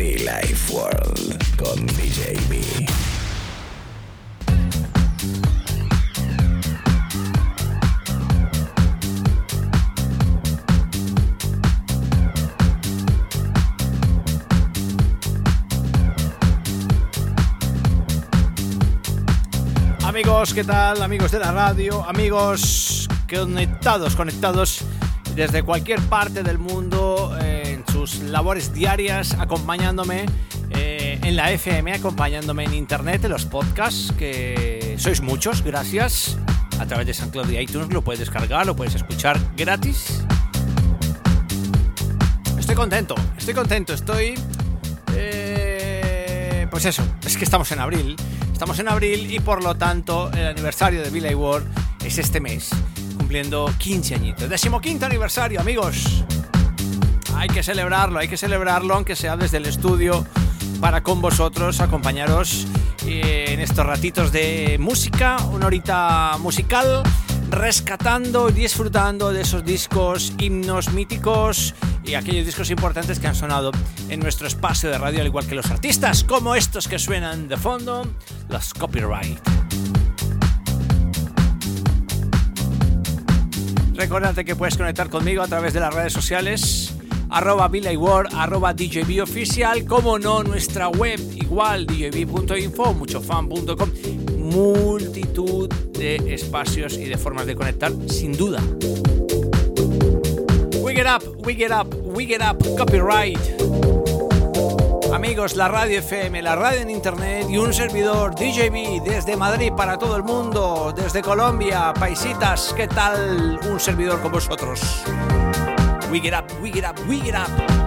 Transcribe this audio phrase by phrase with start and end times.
[0.00, 1.86] Life World con.
[20.02, 21.02] Amigos, ¿qué tal?
[21.02, 24.80] Amigos de la radio, amigos conectados, conectados
[25.34, 27.59] desde cualquier parte del mundo eh,
[28.06, 30.24] sus labores diarias, acompañándome
[30.70, 36.38] eh, en la FM, acompañándome en internet, en los podcasts, que sois muchos, gracias.
[36.78, 40.24] A través de SoundCloud y iTunes lo puedes descargar, lo puedes escuchar gratis.
[42.58, 44.34] Estoy contento, estoy contento, estoy...
[45.14, 48.16] eh, pues eso, es que estamos en abril.
[48.50, 51.64] Estamos en abril y por lo tanto el aniversario de Billy Ward
[52.02, 52.70] es este mes,
[53.18, 54.48] cumpliendo 15 añitos.
[54.48, 56.24] Décimo quinto aniversario, amigos.
[57.40, 60.26] Hay que celebrarlo, hay que celebrarlo, aunque sea desde el estudio,
[60.78, 62.66] para con vosotros acompañaros
[63.06, 67.02] eh, en estos ratitos de música, una horita musical,
[67.48, 71.74] rescatando y disfrutando de esos discos, himnos míticos
[72.04, 73.72] y aquellos discos importantes que han sonado
[74.10, 77.56] en nuestro espacio de radio, al igual que los artistas, como estos que suenan de
[77.56, 78.06] fondo,
[78.50, 79.40] los copyright.
[83.94, 86.89] Recordate que puedes conectar conmigo a través de las redes sociales
[87.30, 93.90] arroba Ward, arroba DJB oficial, como no nuestra web igual djb.info, muchofan.com,
[94.36, 98.60] multitud de espacios y de formas de conectar sin duda.
[100.82, 103.38] We get up, we get up, we get up, copyright.
[105.12, 109.98] Amigos, la radio FM, la radio en internet y un servidor DJB desde Madrid para
[109.98, 115.04] todo el mundo, desde Colombia, paisitas, ¿qué tal un servidor con vosotros?
[116.10, 117.79] We get up, we get up, we get up.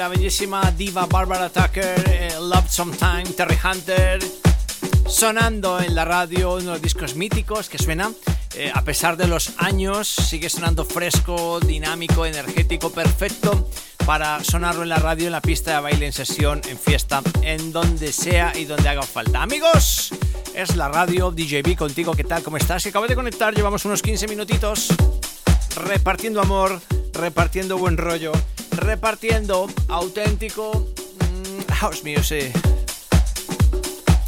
[0.00, 4.18] La bellísima diva Barbara Tucker, eh, Love Sometime, Terry Hunter,
[5.06, 8.10] sonando en la radio, uno de los discos míticos que suena.
[8.54, 13.68] Eh, a pesar de los años, sigue sonando fresco, dinámico, energético, perfecto
[14.06, 17.70] para sonarlo en la radio, en la pista de baile, en sesión, en fiesta, en
[17.70, 19.42] donde sea y donde haga falta.
[19.42, 20.14] Amigos,
[20.54, 22.14] es la radio DJB contigo.
[22.14, 22.42] ¿Qué tal?
[22.42, 22.86] ¿Cómo estás?
[22.86, 24.88] Acabo de conectar, llevamos unos 15 minutitos
[25.76, 26.80] repartiendo amor,
[27.12, 28.32] repartiendo buen rollo
[28.80, 32.52] repartiendo auténtico mm, house music.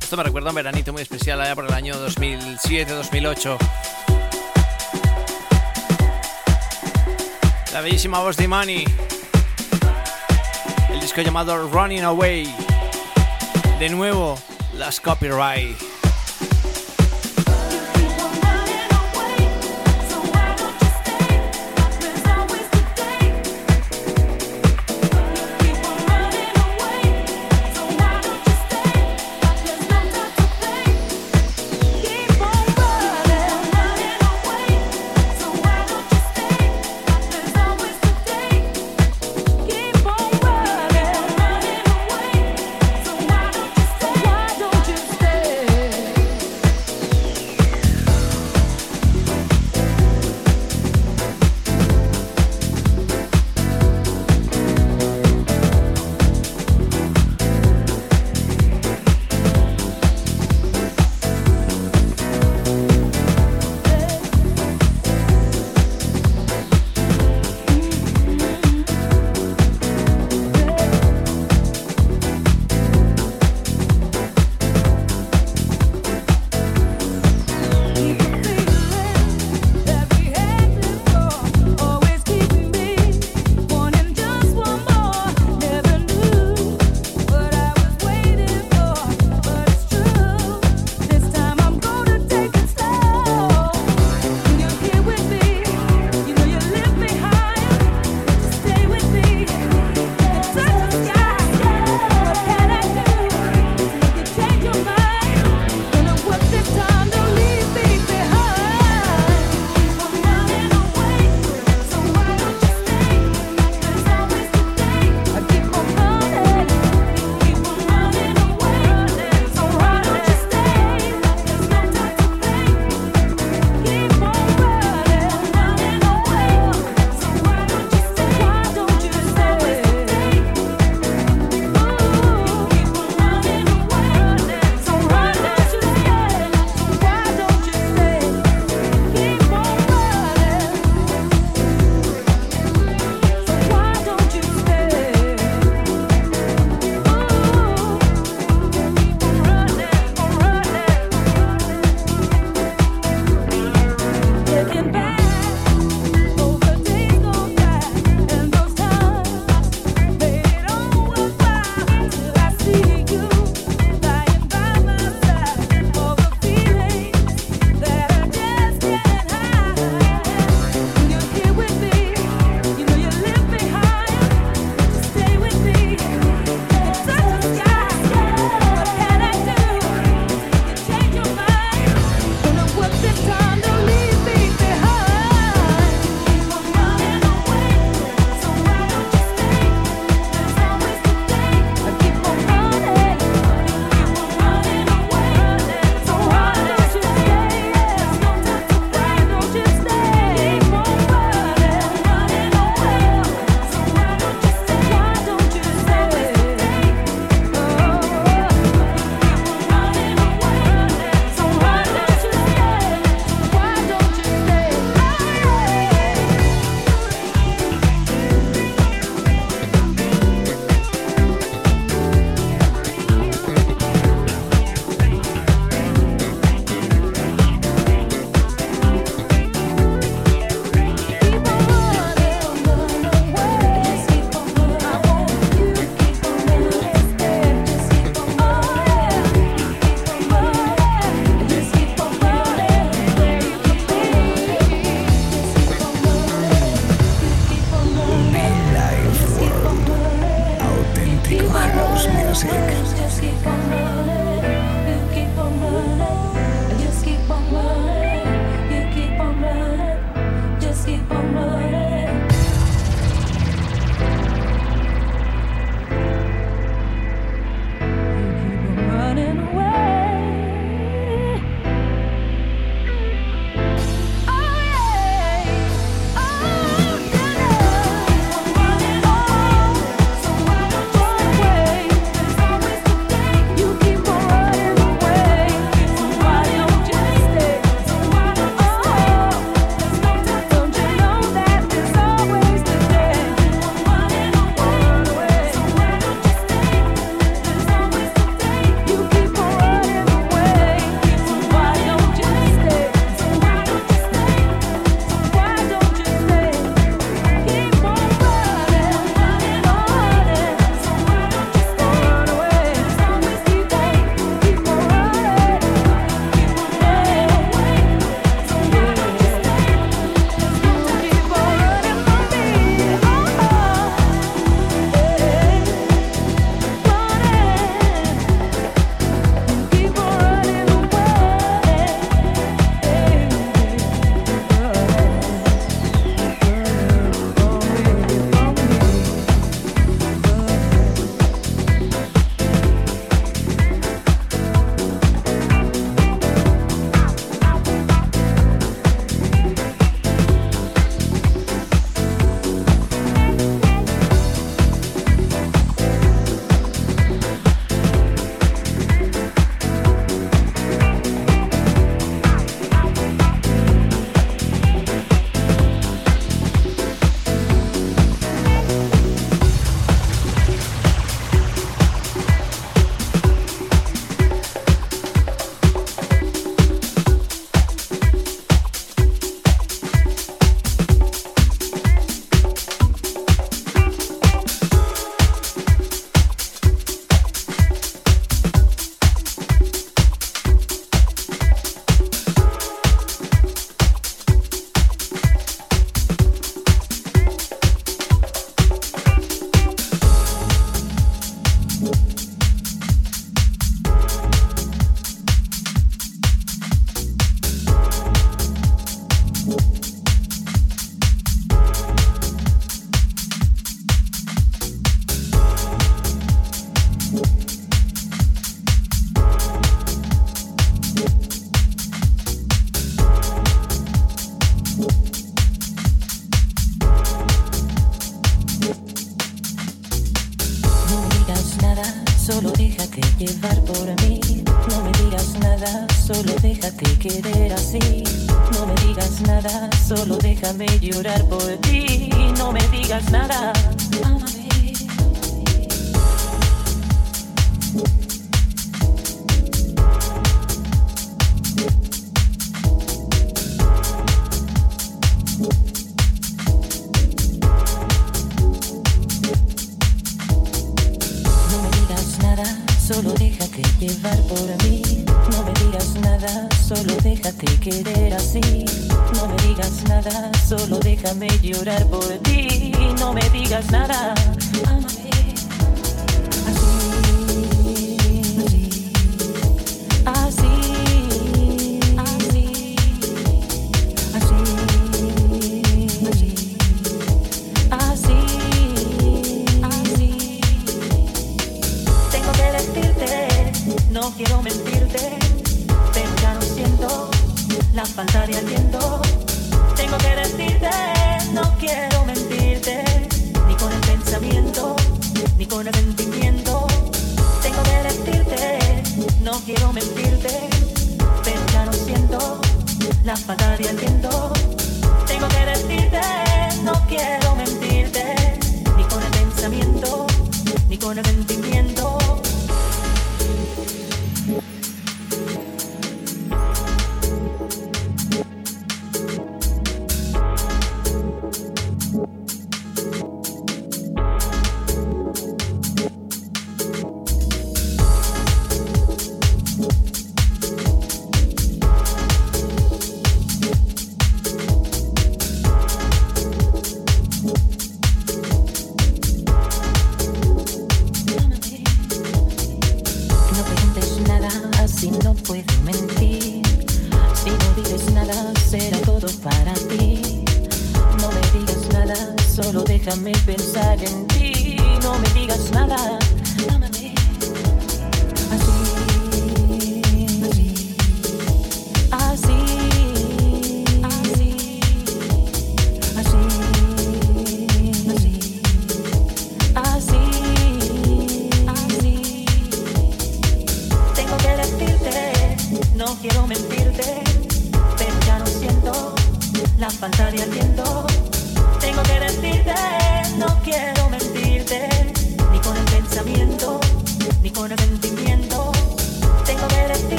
[0.00, 3.56] Esto me recuerda a un veranito muy especial allá por el año 2007-2008.
[7.72, 8.84] La bellísima voz de Money.
[10.90, 12.52] El disco llamado Running Away.
[13.78, 14.36] De nuevo,
[14.74, 15.89] las copyright.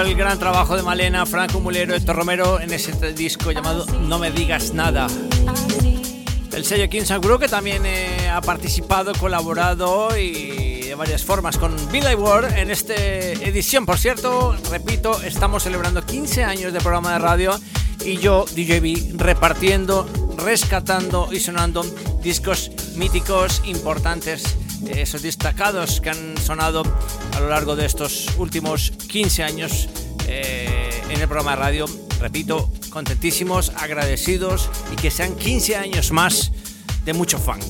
[0.00, 4.30] El gran trabajo de Malena, Franco Mulero, Héctor Romero en ese disco llamado No me
[4.30, 5.06] digas nada.
[6.52, 11.74] El sello King Group que también eh, ha participado, colaborado y de varias formas con
[11.90, 13.86] Billy Ward en esta edición.
[13.86, 17.58] Por cierto, repito, estamos celebrando 15 años de programa de radio
[18.04, 20.06] y yo, DJB, repartiendo,
[20.36, 21.84] rescatando y sonando
[22.22, 24.56] discos míticos, importantes,
[24.88, 26.82] esos destacados que han sonado
[27.34, 29.88] a lo largo de estos últimos 15 años
[30.28, 31.86] eh, en el programa de radio.
[32.20, 36.52] Repito, contentísimos, agradecidos y que sean 15 años más
[37.02, 37.64] de mucho funk.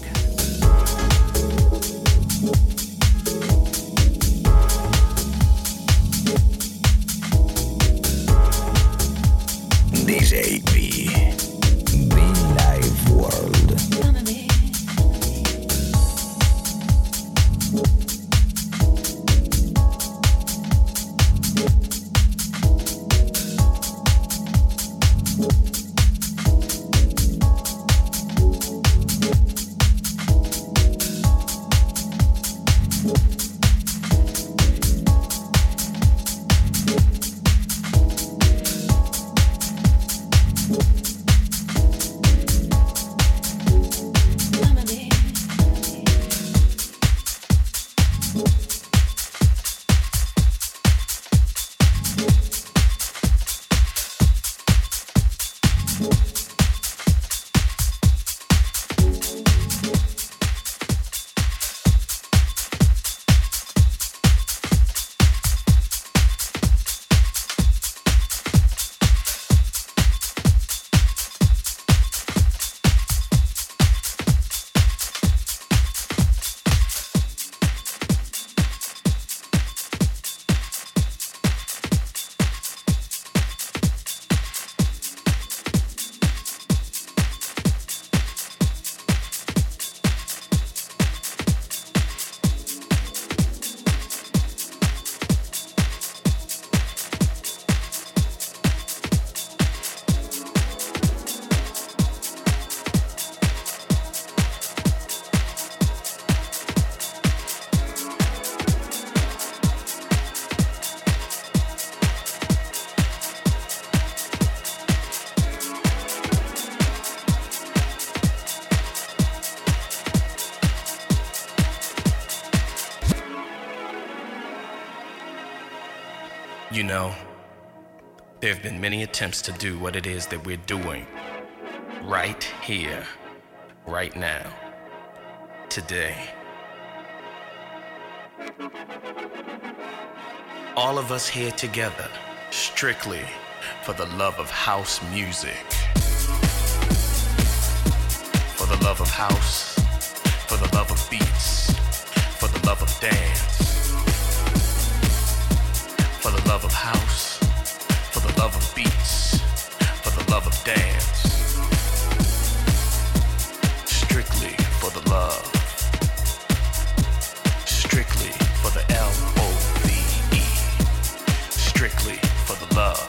[126.73, 127.15] You know,
[128.41, 131.07] there have been many attempts to do what it is that we're doing
[132.03, 133.05] right here,
[133.87, 134.53] right now,
[135.69, 136.17] today.
[140.77, 142.09] All of us here together,
[142.51, 143.23] strictly
[143.85, 145.55] for the love of house music.
[148.57, 149.75] For the love of house,
[150.49, 151.73] for the love of beats,
[152.41, 153.56] for the love of dance,
[156.27, 157.39] for the love of house,
[158.11, 159.39] for the love of beats,
[160.03, 161.21] for the love of dance.
[163.85, 165.47] Strictly for the love.
[167.65, 169.47] Strictly for the L O
[169.85, 169.89] V
[170.37, 170.43] E.
[171.49, 173.09] Strictly for the love.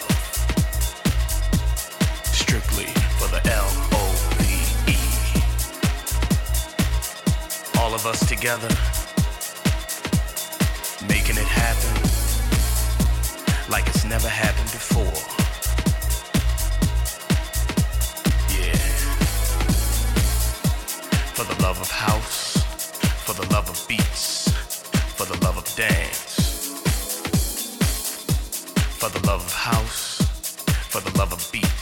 [2.25, 2.85] Strictly
[3.17, 4.43] for the L O V
[4.91, 4.97] E.
[7.79, 8.69] All of us together,
[13.69, 15.03] like it's never happened before.
[18.57, 18.77] Yeah.
[21.35, 22.57] For the love of house,
[23.25, 24.49] for the love of beats,
[25.17, 26.35] for the love of dance.
[28.99, 30.21] For the love of house,
[30.89, 31.76] for the love of beats,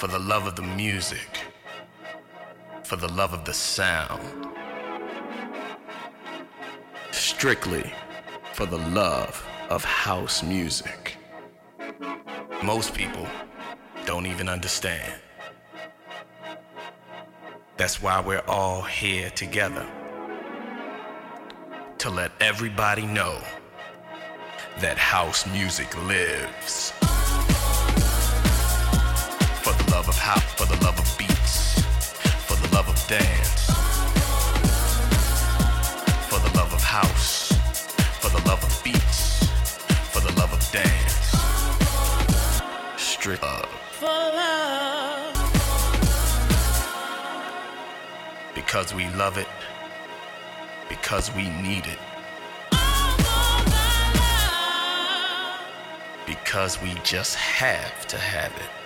[0.00, 1.28] For the love of the music.
[2.84, 4.48] For the love of the sound.
[7.10, 7.92] Strictly
[8.54, 11.18] for the love of house music.
[12.64, 13.26] Most people
[14.06, 15.20] don't even understand.
[17.76, 19.86] That's why we're all here together.
[21.98, 23.38] To let everybody know
[24.78, 26.94] that house music lives.
[37.02, 37.52] House,
[38.20, 39.46] for the love of beats,
[40.12, 41.16] for the love of dance.
[42.96, 43.68] Strict love.
[48.54, 49.48] Because we love it,
[50.88, 51.98] because we need it.
[56.26, 58.79] Because we just have to have it.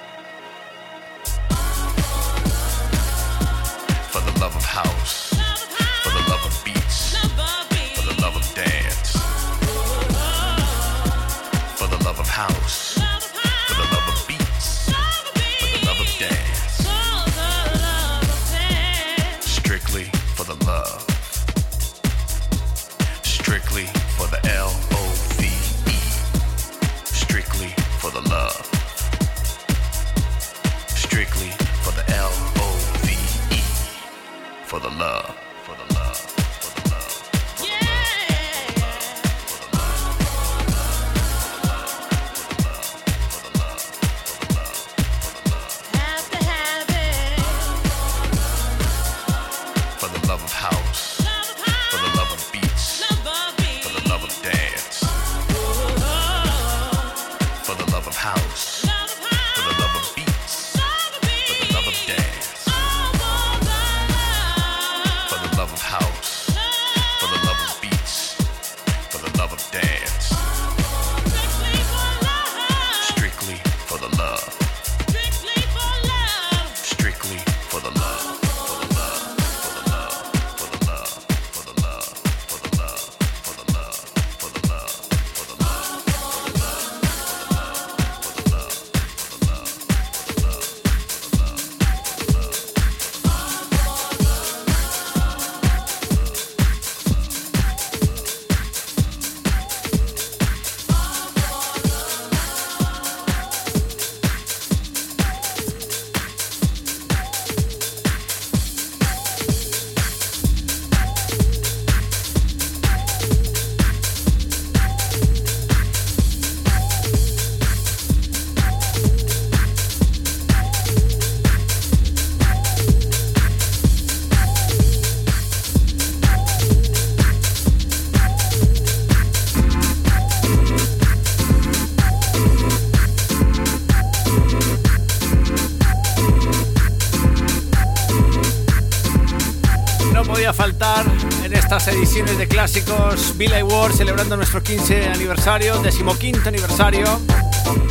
[141.88, 147.04] Ediciones de clásicos Billy Ward celebrando nuestro 15 aniversario, decimoquinto aniversario.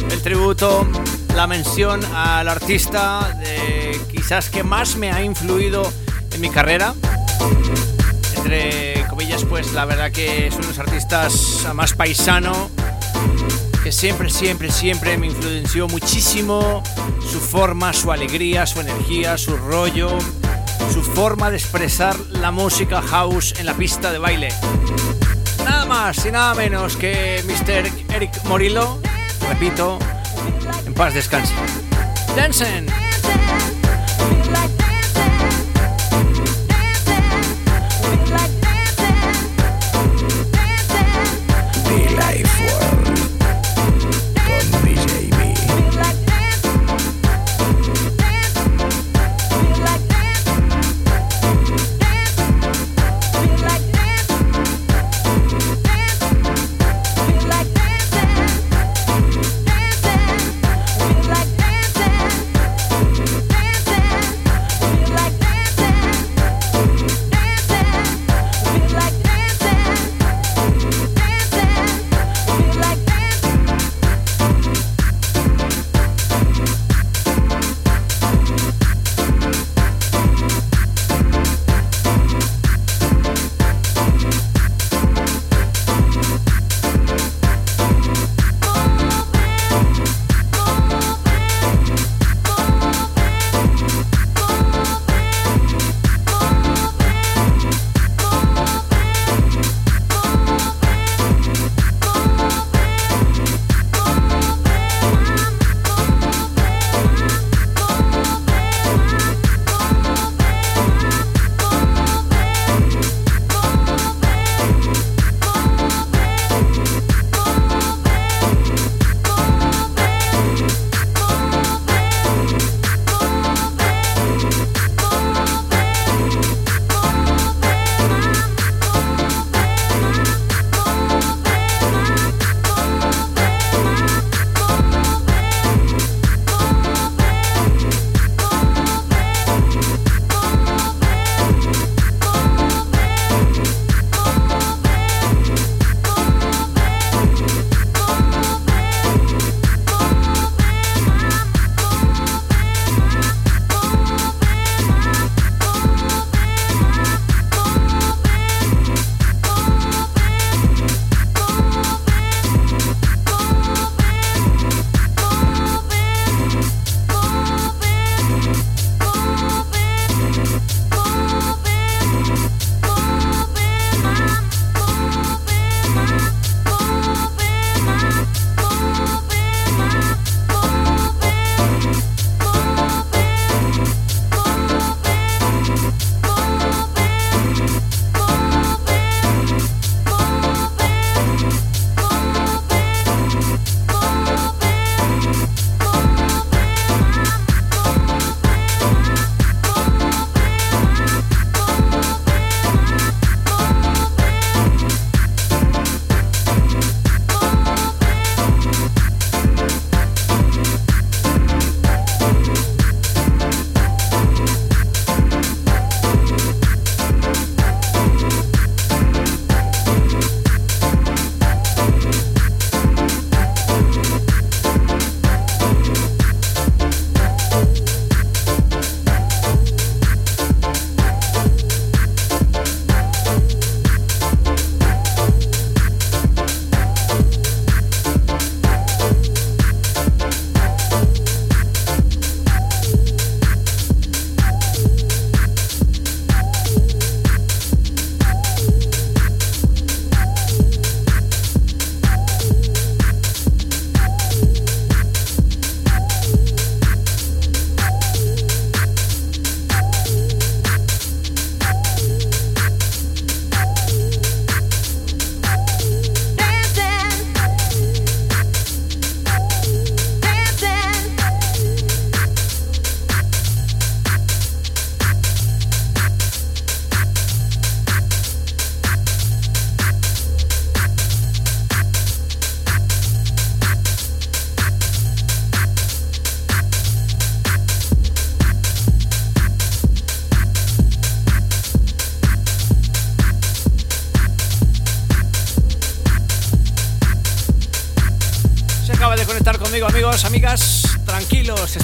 [0.10, 0.88] El tributo,
[1.36, 5.92] la mención al artista de quizás que más me ha influido
[6.32, 6.94] en mi carrera.
[8.38, 12.72] Entre comillas, pues la verdad que es uno de los artistas más paisano
[13.84, 16.82] que siempre, siempre, siempre me influenció muchísimo
[17.20, 20.18] su forma, su alegría, su energía, su rollo,
[20.92, 24.50] su forma de expresar la música house en la pista de baile.
[25.64, 28.16] Nada más y nada menos que Mr.
[28.16, 29.00] Eric Morillo,
[29.50, 30.00] repito,
[30.86, 31.54] en paz descanse.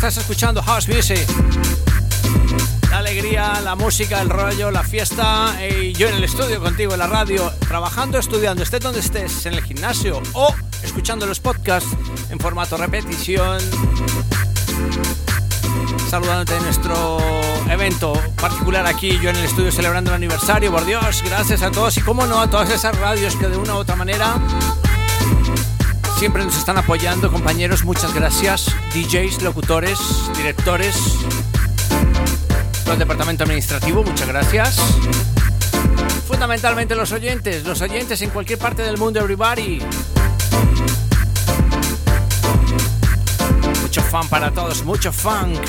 [0.09, 1.23] Estás escuchando House Music.
[2.89, 6.99] La alegría, la música, el rollo, la fiesta y yo en el estudio contigo, en
[6.99, 11.89] la radio, trabajando, estudiando, estés donde estés, en el gimnasio o escuchando los podcasts
[12.31, 13.59] en formato repetición.
[16.09, 17.19] Saludándote en nuestro
[17.69, 20.71] evento particular aquí, yo en el estudio celebrando el aniversario.
[20.71, 23.75] Por Dios, gracias a todos y, como no, a todas esas radios que de una
[23.75, 24.37] u otra manera
[26.17, 27.85] siempre nos están apoyando, compañeros.
[27.85, 28.73] Muchas gracias.
[28.93, 29.99] DJs, locutores,
[30.35, 30.95] directores,
[32.83, 34.77] todo el departamento administrativo, muchas gracias.
[36.27, 39.79] Fundamentalmente los oyentes, los oyentes en cualquier parte del mundo, everybody.
[43.81, 45.59] Mucho fan para todos, mucho funk.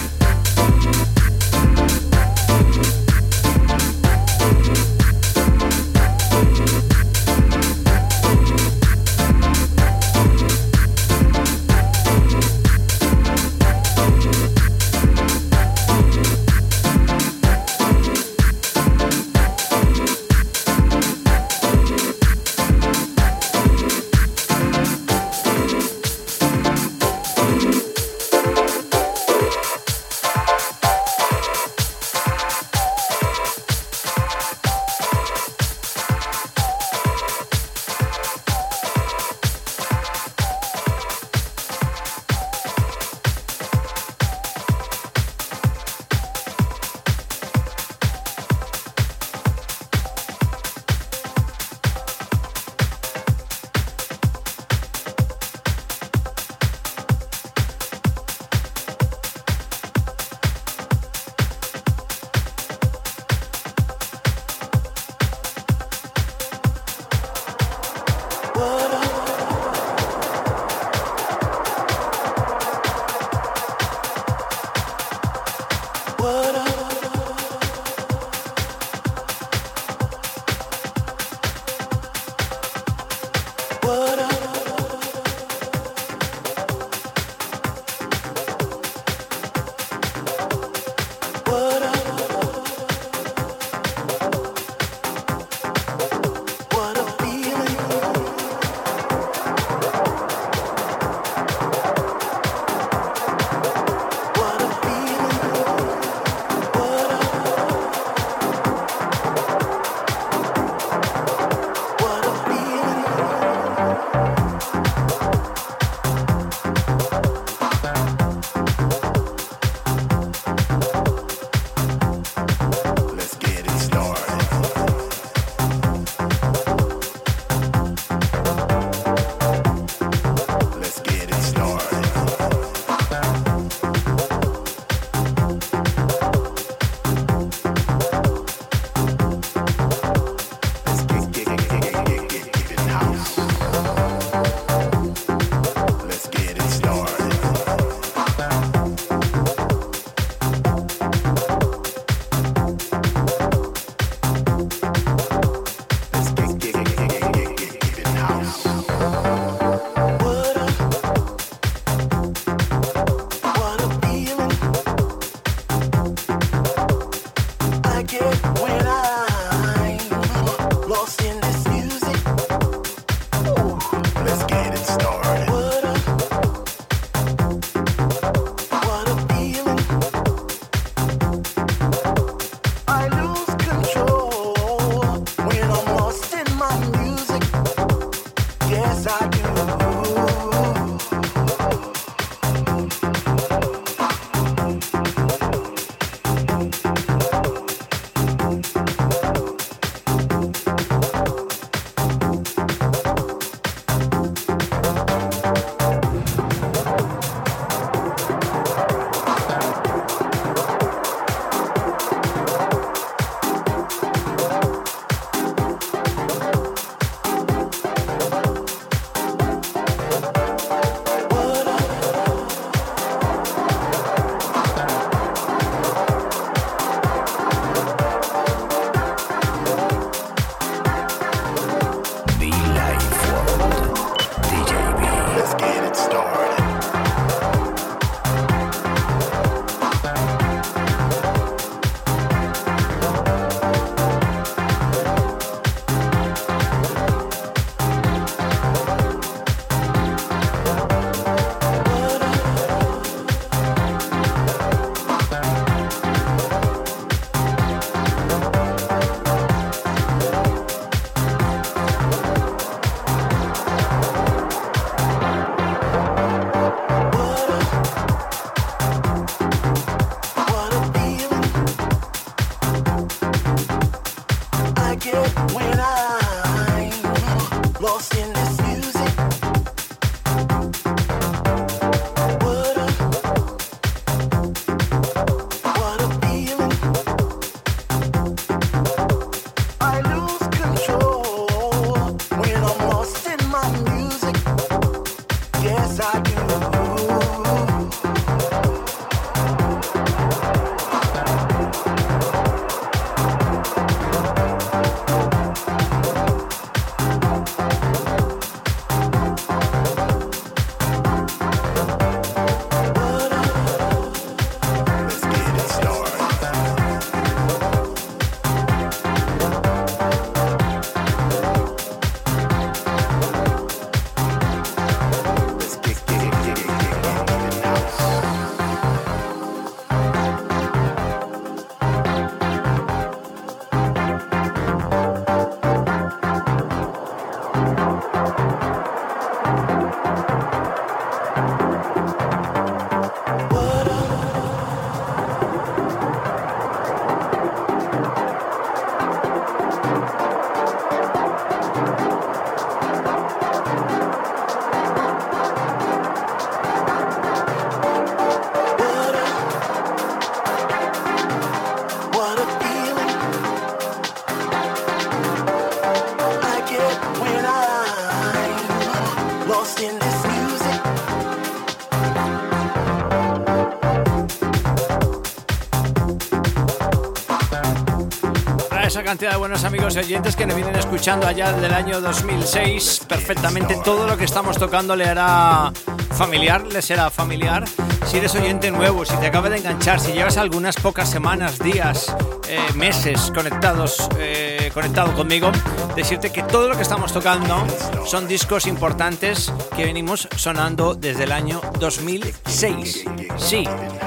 [379.10, 383.06] Cantidad de buenos amigos y oyentes que me vienen escuchando allá desde el año 2006.
[383.08, 385.72] Perfectamente todo lo que estamos tocando le hará
[386.16, 387.64] familiar, le será familiar.
[388.06, 392.14] Si eres oyente nuevo, si te acaba de enganchar, si llevas algunas pocas semanas, días,
[392.48, 395.50] eh, meses conectados, eh, conectado conmigo,
[395.96, 397.66] decirte que todo lo que estamos tocando
[398.06, 403.06] son discos importantes que venimos sonando desde el año 2006.
[403.38, 403.64] Sí,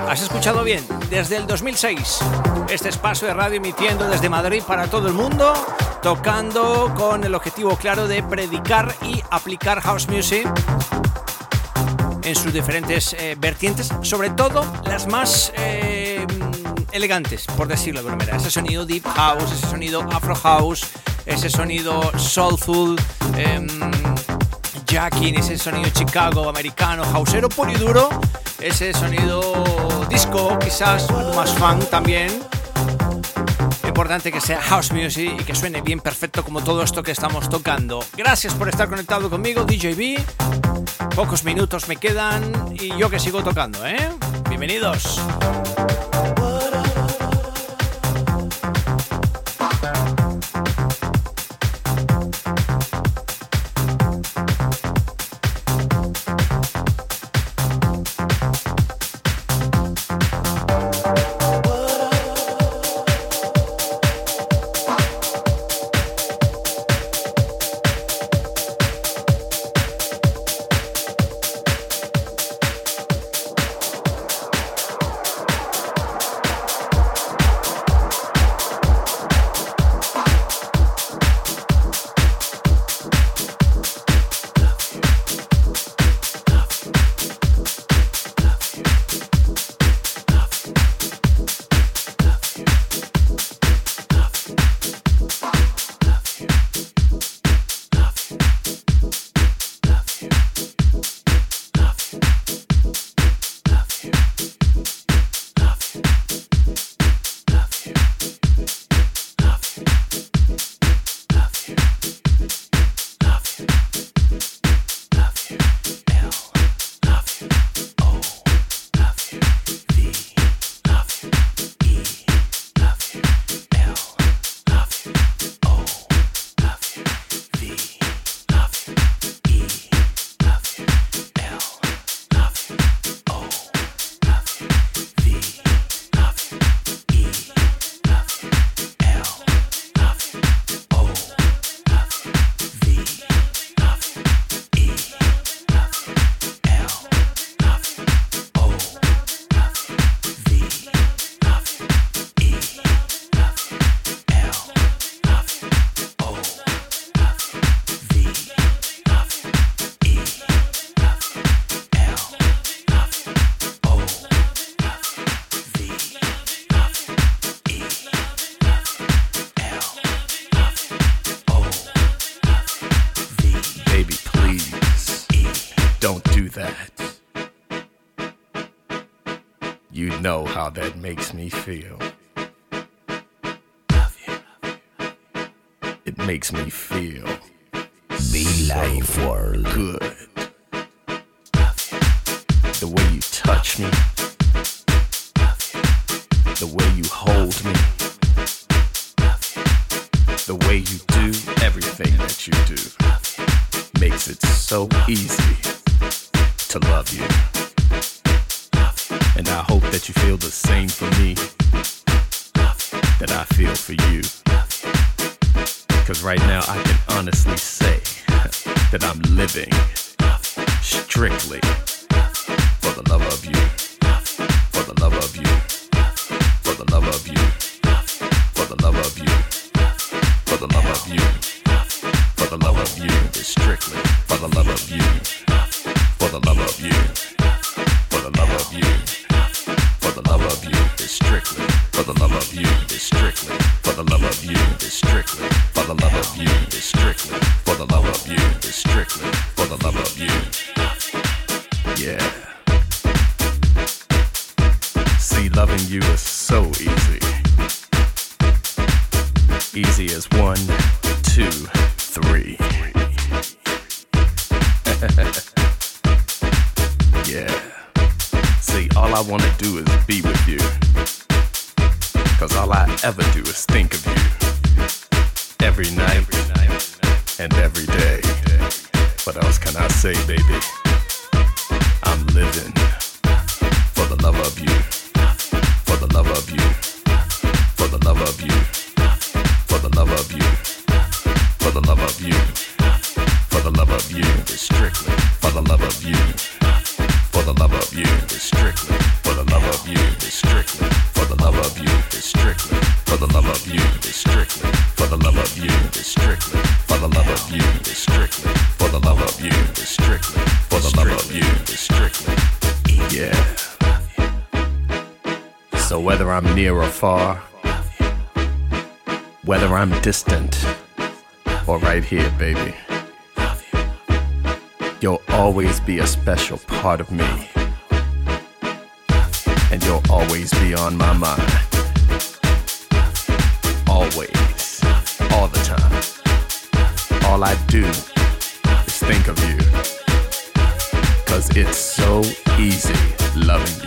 [0.08, 2.22] has escuchado bien, desde el 2006
[2.74, 5.54] este espacio de radio emitiendo desde Madrid para todo el mundo,
[6.02, 10.48] tocando con el objetivo claro de predicar y aplicar house music
[12.24, 16.26] en sus diferentes eh, vertientes, sobre todo las más eh,
[16.92, 18.38] elegantes, por decirlo de alguna manera.
[18.38, 20.88] Ese sonido deep house, ese sonido afro house,
[21.28, 22.96] ese sonido soulful,
[23.38, 23.68] eh,
[24.88, 28.10] jacking, ese sonido Chicago, americano, houseero puro y duro,
[28.60, 32.53] ese sonido disco, quizás más funk también
[34.04, 37.48] importante que sea house music y que suene bien perfecto como todo esto que estamos
[37.48, 38.04] tocando.
[38.18, 40.20] Gracias por estar conectado conmigo, DJB.
[41.16, 44.10] Pocos minutos me quedan y yo que sigo tocando, ¿eh?
[44.50, 45.22] Bienvenidos.
[176.54, 177.16] That.
[179.92, 181.98] You know how that makes me feel.
[186.06, 187.26] It makes me feel
[188.32, 189.64] Be Life World.
[189.74, 190.16] good.
[192.80, 193.90] The way you touch me,
[196.60, 197.74] the way you hold me,
[200.46, 201.28] the way you do
[201.64, 205.73] everything that you do makes it so easy
[206.74, 207.22] to love you.
[209.38, 211.36] And I hope that you feel the same for me
[213.20, 214.24] that I feel for you.
[216.00, 218.00] Because right now I can honestly say
[218.90, 219.72] that I'm living
[220.82, 221.60] strictly
[222.82, 223.62] for the love of you.
[224.72, 225.46] For the love of you.
[226.64, 227.38] For the love of you.
[228.56, 229.30] For the love of you.
[230.46, 231.43] For the love of you.
[277.40, 278.22] And every day.
[279.24, 280.60] What else can I say, baby?
[282.04, 282.74] I'm living
[283.96, 284.76] for the love of you.
[285.86, 286.62] For the love of you.
[287.76, 288.58] For the love of you.
[289.68, 290.42] For the love of you.
[291.60, 292.53] For the love of you.
[316.94, 317.44] I'm near or far,
[319.46, 320.64] whether I'm distant
[321.68, 322.76] or right here, baby,
[325.02, 327.50] you'll always be a special part of me.
[329.72, 331.42] And you'll always be on my mind.
[333.88, 334.82] Always.
[335.32, 336.04] All the time.
[337.26, 339.58] All I do is think of you.
[341.26, 342.22] Cause it's so
[342.60, 342.94] easy
[343.36, 343.83] loving you.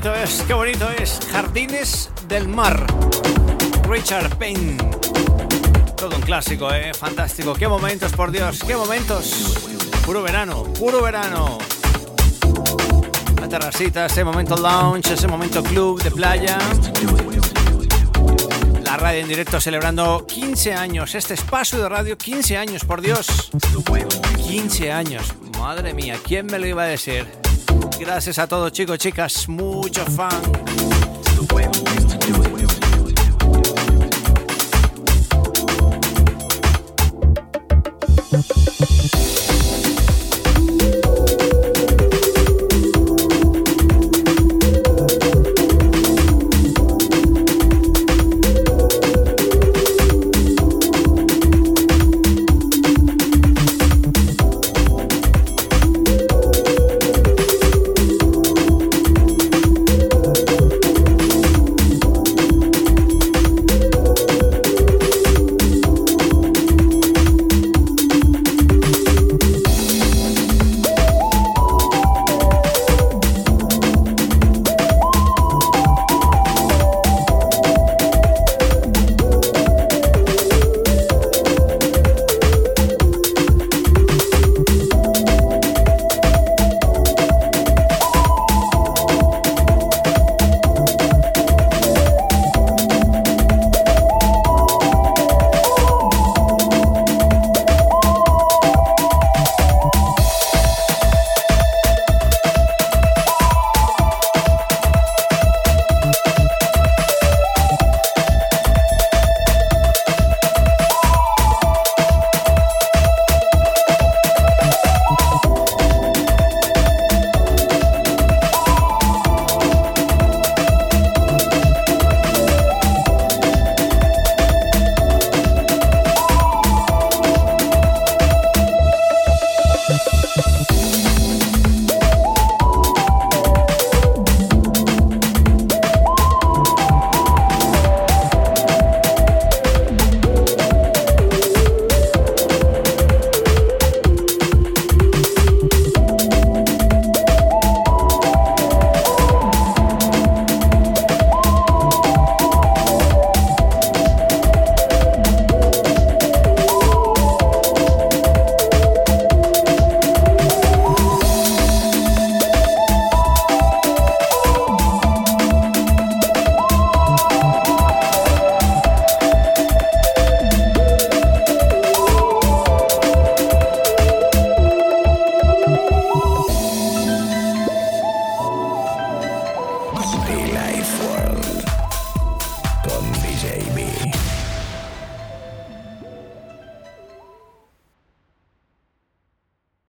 [0.00, 1.20] Bonito es, qué bonito es.
[1.32, 2.86] Jardines del Mar.
[3.88, 4.76] Richard Payne.
[5.96, 6.92] Todo un clásico, eh.
[6.92, 7.54] Fantástico.
[7.54, 9.56] Qué momentos, por Dios, qué momentos.
[10.04, 11.56] Puro verano, puro verano.
[13.40, 16.58] La terracita, ese momento lounge, ese momento club de playa.
[18.84, 21.14] La radio en directo celebrando 15 años.
[21.14, 23.50] Este espacio de radio, 15 años, por Dios.
[24.46, 25.32] 15 años.
[25.58, 27.45] Madre mía, ¿quién me lo iba a decir?
[27.98, 30.30] Gracias a todos chicos, chicas, mucho fan.